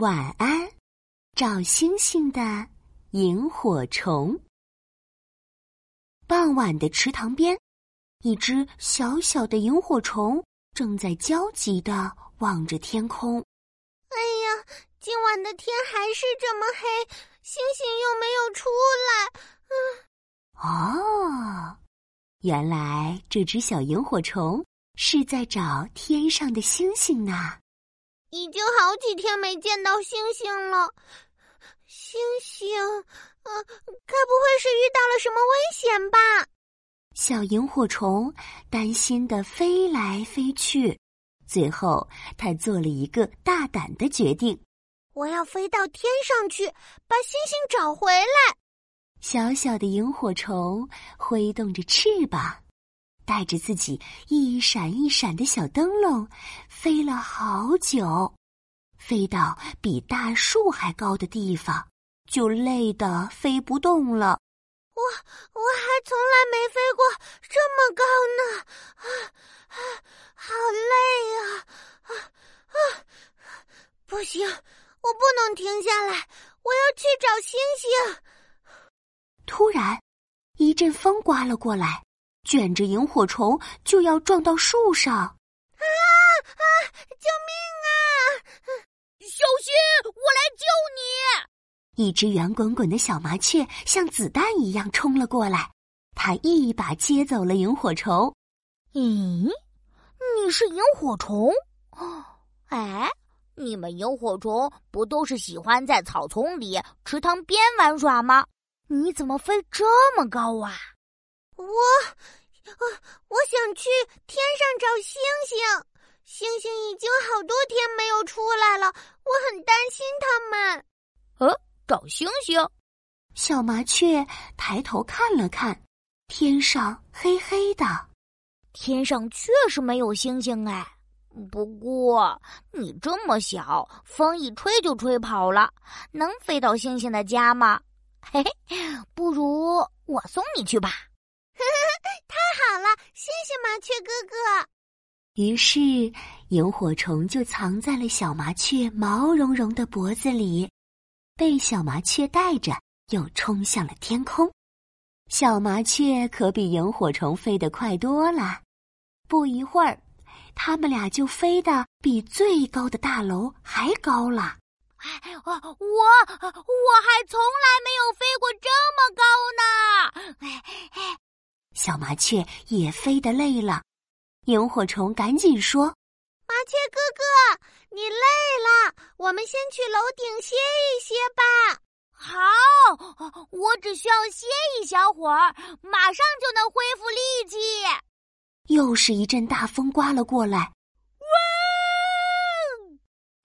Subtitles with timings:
[0.00, 0.66] 晚安，
[1.36, 2.40] 找星星的
[3.10, 4.40] 萤火虫。
[6.26, 7.54] 傍晚的池塘边，
[8.22, 10.42] 一只小小的萤火虫
[10.72, 13.44] 正在焦急的望着天空。
[14.08, 14.64] 哎呀，
[15.00, 16.88] 今晚的天还是这么黑，
[17.42, 18.70] 星星又没有出
[19.04, 19.42] 来。
[19.68, 20.96] 嗯，
[21.74, 21.76] 哦，
[22.40, 24.64] 原来这只小萤火虫
[24.94, 27.58] 是在找天上的星星呢。
[28.30, 30.88] 已经好几天没见到星星了，
[31.86, 33.64] 星星，嗯，
[34.06, 36.18] 该不会是遇到了什么危险吧？
[37.16, 38.32] 小萤火虫
[38.70, 40.96] 担心的飞来飞去，
[41.46, 42.08] 最后
[42.38, 44.58] 他做了一个大胆的决定：
[45.12, 46.66] 我要飞到天上去，
[47.08, 48.56] 把星星找回来。
[49.20, 50.88] 小小的萤火虫
[51.18, 52.62] 挥动着翅膀。
[53.30, 56.28] 带着自己一闪一闪的小灯笼，
[56.68, 58.34] 飞了好久，
[58.98, 61.86] 飞到比大树还高的地方，
[62.28, 64.40] 就累得飞不动了。
[64.94, 65.02] 我
[65.52, 67.06] 我还从来没飞过
[67.48, 68.02] 这么高
[68.36, 68.42] 呢，
[68.96, 69.06] 啊
[69.68, 69.78] 啊，
[70.34, 70.52] 好
[70.90, 70.94] 累
[71.36, 71.66] 呀！
[72.02, 72.10] 啊
[72.66, 72.74] 啊，
[74.06, 76.28] 不行，我不能停下来，
[76.64, 78.16] 我要去找星星。
[79.46, 80.02] 突然，
[80.56, 82.02] 一阵风刮了过来。
[82.50, 85.14] 卷着萤火虫就要撞到树上！
[85.14, 86.64] 啊啊！
[87.08, 87.54] 救命
[87.86, 87.92] 啊！
[89.20, 89.72] 小心，
[90.06, 90.64] 我来救
[91.94, 92.04] 你！
[92.04, 95.70] 一只圆滚滚的小麻雀像子弹一样冲了过来，
[96.16, 98.34] 它一把接走了萤火虫。
[98.94, 99.48] 咦，
[100.34, 101.52] 你是萤火虫？
[102.66, 103.08] 哎，
[103.54, 108.44] 你们萤火虫不都是喜欢在草丛里、池塘边玩耍吗？
[108.88, 110.72] 你怎么飞这么高啊？
[111.54, 111.66] 我，
[115.02, 115.58] 星星，
[116.24, 120.84] 星星已经好多天没有出来了，我很担心它们。
[121.38, 122.68] 呃，找星星？
[123.34, 125.80] 小麻雀抬头看了看，
[126.28, 127.84] 天上黑黑的，
[128.72, 130.86] 天上确实没有星星哎。
[131.50, 132.40] 不过
[132.72, 135.72] 你这么小，风一吹就吹跑了，
[136.10, 137.80] 能飞到星星的家吗？
[138.20, 138.76] 嘿嘿，
[139.14, 140.90] 不如我送你去吧。
[142.28, 144.68] 太好了，谢谢麻雀哥哥。
[145.40, 145.80] 于是，
[146.48, 150.70] 萤火虫就藏在了小麻雀毛茸茸的脖子里，
[151.34, 152.78] 被小麻雀带着，
[153.10, 154.52] 又冲向了天空。
[155.30, 158.60] 小麻雀可比萤火虫飞得快多了。
[159.28, 159.98] 不一会儿，
[160.54, 164.58] 他们俩就飞得比最高的大楼还高了。
[164.98, 169.24] 哎，我我我还从来没有飞过这么高
[169.56, 171.22] 呢！
[171.74, 173.82] 小麻雀也飞得累了，
[174.46, 175.86] 萤火虫赶紧说
[176.48, 177.22] ：“麻雀哥哥，
[177.94, 181.80] 你累了，我们先去楼顶歇一歇吧。
[182.12, 182.38] ”“好，
[183.50, 184.46] 我只需要歇
[184.78, 187.56] 一小会儿，马上就能恢复力气。”
[188.68, 191.26] 又是一阵大风刮了过来，哇，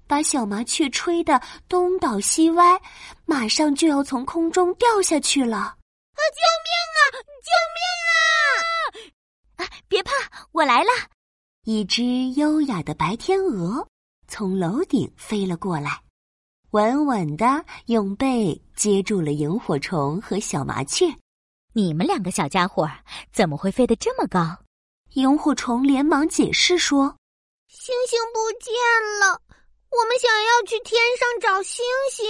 [0.08, 2.80] 把小麻雀吹得东倒西歪，
[3.26, 5.58] 马上就要从空中掉下去了！
[5.58, 5.78] 啊！
[6.16, 7.00] 救命啊！
[7.42, 7.95] 救命！
[10.56, 10.90] 我来了。
[11.66, 12.02] 一只
[12.36, 13.86] 优雅的白天鹅
[14.26, 16.02] 从楼顶飞了过来，
[16.72, 21.14] 稳稳的用背接住了萤火虫和小麻雀。
[21.74, 22.90] 你们两个小家伙
[23.34, 24.58] 怎么会飞得这么高？
[25.16, 27.18] 萤火虫连忙解释说
[27.68, 28.74] ：“星星不见
[29.20, 29.42] 了，
[29.92, 31.84] 我们想要去天上找星
[32.14, 32.26] 星。”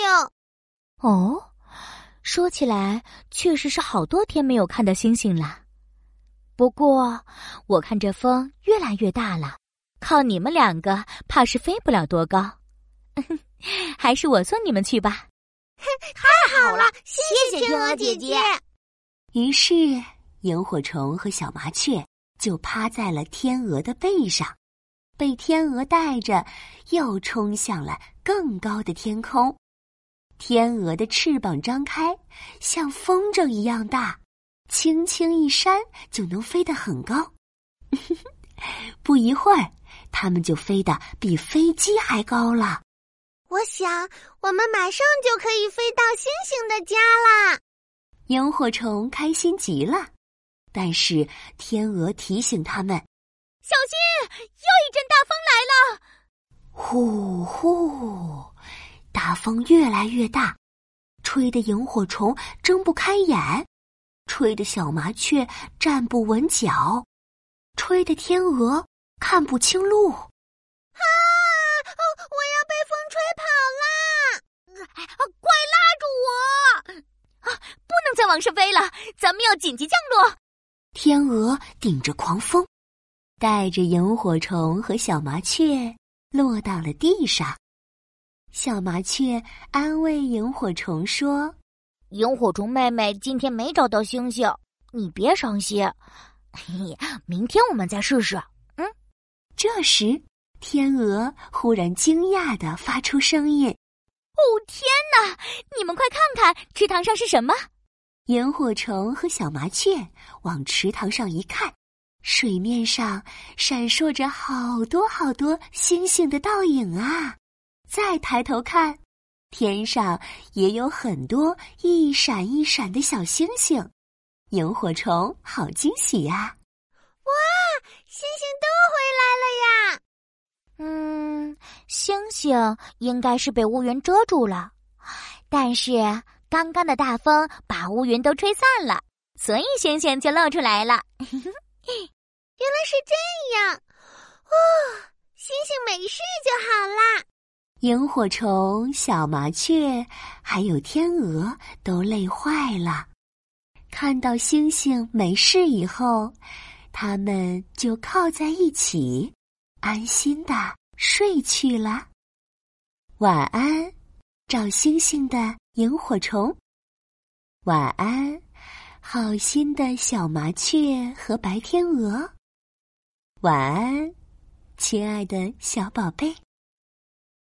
[1.07, 1.51] 哦，
[2.23, 5.64] 说起来，确实是好多天没有看到星星了。
[6.55, 7.19] 不过，
[7.67, 9.57] 我看这风越来越大了，
[9.99, 12.49] 靠你们两个怕是飞不了多高，
[13.97, 15.27] 还是我送你们去吧。
[16.15, 17.21] 太好了，谢
[17.51, 18.37] 谢天鹅姐姐。
[19.33, 19.75] 于是，
[20.41, 22.05] 萤火虫和小麻雀
[22.39, 24.47] 就趴在了天鹅的背上，
[25.17, 26.45] 被天鹅带着，
[26.91, 29.53] 又冲向了更高的天空。
[30.37, 32.17] 天鹅的翅膀张开，
[32.61, 34.17] 像风筝一样大。
[34.67, 35.79] 轻轻一扇
[36.11, 37.31] 就能飞得很高，
[39.03, 39.71] 不一会儿，
[40.11, 42.81] 它们就飞得比飞机还高了。
[43.47, 44.09] 我想，
[44.41, 47.59] 我们马上就可以飞到星星的家啦！
[48.27, 50.09] 萤火虫开心极了，
[50.73, 51.27] 但是
[51.57, 52.97] 天鹅提醒他们
[53.61, 56.01] ：“小心，又一阵大风来了！”
[56.77, 58.43] 呼呼，
[59.13, 60.57] 大风越来越大，
[61.23, 63.37] 吹得萤火虫睁不开眼。
[64.35, 65.47] 吹得小麻雀
[65.79, 67.05] 站不稳脚
[67.77, 68.85] 吹得天鹅
[69.17, 70.11] 看不清路。
[70.11, 70.27] 啊
[71.87, 73.43] 我要被风吹跑
[73.79, 74.91] 啦！
[74.91, 77.49] 啊快拉住我！
[77.49, 77.55] 啊
[77.87, 78.81] 不能再往上飞了
[79.17, 80.35] 咱们要紧急降落
[80.91, 82.67] 天鹅顶着狂风
[83.39, 85.95] 带着萤火虫和小麻雀
[86.31, 87.57] 落到了地上。
[88.51, 89.41] 小麻雀
[89.71, 91.55] 安慰萤火虫说
[92.15, 94.49] 萤火虫妹妹今天没找到星星，
[94.93, 95.85] 你别伤心。
[96.53, 98.41] 嘿，明天我们再试试。”
[98.77, 98.87] 嗯。
[99.57, 100.21] 这时，
[100.61, 103.67] 天鹅忽然惊讶的发出声音
[104.31, 104.81] ：“哦，天
[105.11, 105.37] 哪！
[105.77, 107.53] 你们快看看，池塘上是什么？”
[108.27, 109.89] 萤火虫和小麻雀
[110.43, 111.73] 往池塘上一看，
[112.21, 113.21] 水面上
[113.57, 117.35] 闪烁着好多好多星星的倒影啊！
[117.89, 118.97] 再抬头看，
[119.57, 120.19] 天上
[120.51, 123.89] 也有很多一闪一闪的小星星。
[124.49, 126.57] 萤火虫好惊喜呀！
[127.23, 127.31] 哇，
[128.05, 129.99] 星星都回来了呀！
[130.79, 131.57] 嗯，
[131.87, 134.71] 星星应该是被乌云遮住了，
[135.47, 135.93] 但是。
[136.47, 139.01] 刚刚的大风把乌云都吹散了，
[139.37, 141.01] 所以星星就露出来了。
[141.19, 143.13] 原来是这
[143.57, 144.53] 样，哦，
[145.35, 147.23] 星星没事就好啦。
[147.81, 150.05] 萤火虫、小麻雀
[150.41, 153.07] 还有天鹅都累坏了，
[153.91, 156.33] 看到星星没事以后，
[156.91, 159.33] 他们就靠在一起，
[159.81, 160.53] 安心的
[160.97, 162.07] 睡去了。
[163.19, 163.91] 晚安，
[164.47, 165.55] 找星星的。
[165.75, 166.55] 萤火虫，
[167.65, 168.41] 晚安，
[169.01, 172.31] 好心的小麻雀和白天鹅。
[173.41, 174.15] 晚安，
[174.77, 176.33] 亲爱的小宝贝。